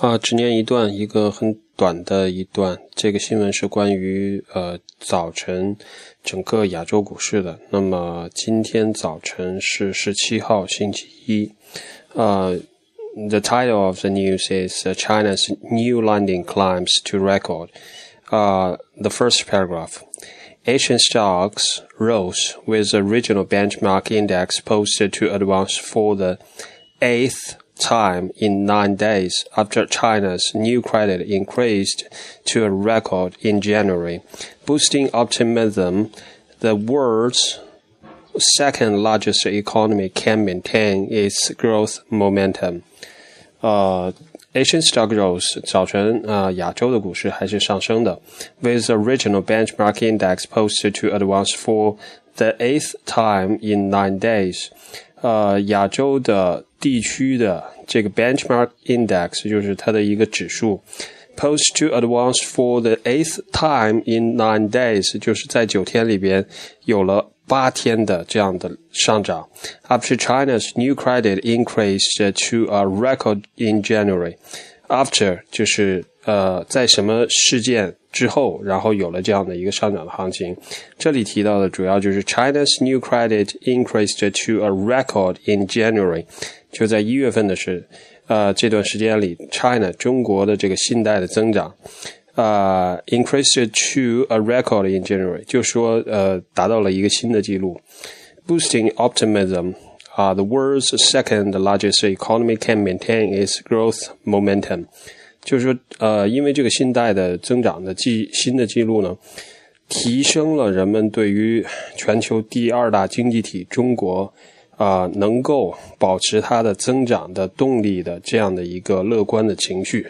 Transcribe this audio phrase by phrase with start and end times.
[0.00, 2.78] 啊，只念一段，一个很短的一段。
[2.94, 5.76] 这个新闻是关于呃早晨
[6.22, 7.58] 整个亚洲股市的。
[7.70, 11.52] 那么今天早晨是十七号星期一。
[12.14, 12.58] 呃，
[13.28, 17.68] the title of the news is China's new lending climbs to record.
[18.30, 20.02] Uh, the first paragraph.
[20.66, 26.38] Asian stocks rose with the regional benchmark index posted to advance for the
[27.00, 32.04] eighth time in nine days after China's new credit increased
[32.46, 34.20] to a record in January,
[34.64, 36.10] boosting optimism.
[36.60, 37.58] The world's
[38.56, 42.82] second largest economy can maintain its growth momentum.
[43.62, 44.12] Uh,
[44.54, 48.20] Asian stock rose，早晨啊、呃，亚洲的股市还是上升的，
[48.60, 51.96] with the regional benchmark index posted to advance for
[52.36, 54.68] the eighth time in nine days。
[55.22, 60.80] 呃，亚洲的 地区的这个 benchmark index 就是它的一个指数，
[61.36, 66.44] post to advance for the eighth time in nine days，就是在九天里边
[66.84, 69.48] 有了八天的这样的上涨。
[69.88, 72.18] After China's new credit increased
[72.50, 80.56] to a record in January。After 就是呃，在什么事件之后，然后有了这样的一个上涨的行情。
[80.98, 86.24] 这里提到的主要就是 China's new credit increased to a record in January，
[86.71, 87.87] 就在一月份的是
[88.27, 91.73] 呃这段时间里，China 中国的这个信贷的增长。
[92.35, 97.81] 啊、，increased to a record in January，就说呃达到了一个新的记录
[98.47, 99.73] ，boosting optimism
[100.15, 104.85] 啊、，the world's second largest economy can maintain its growth momentum。
[105.41, 109.17] 就是说，呃，因为这个信贷的增长的记新的记录呢，
[109.89, 111.65] 提升了人们对于
[111.97, 114.33] 全球第二大经济体中国
[114.79, 120.07] 啊、能够保持它的增长的动力的这样的一个乐观的情绪。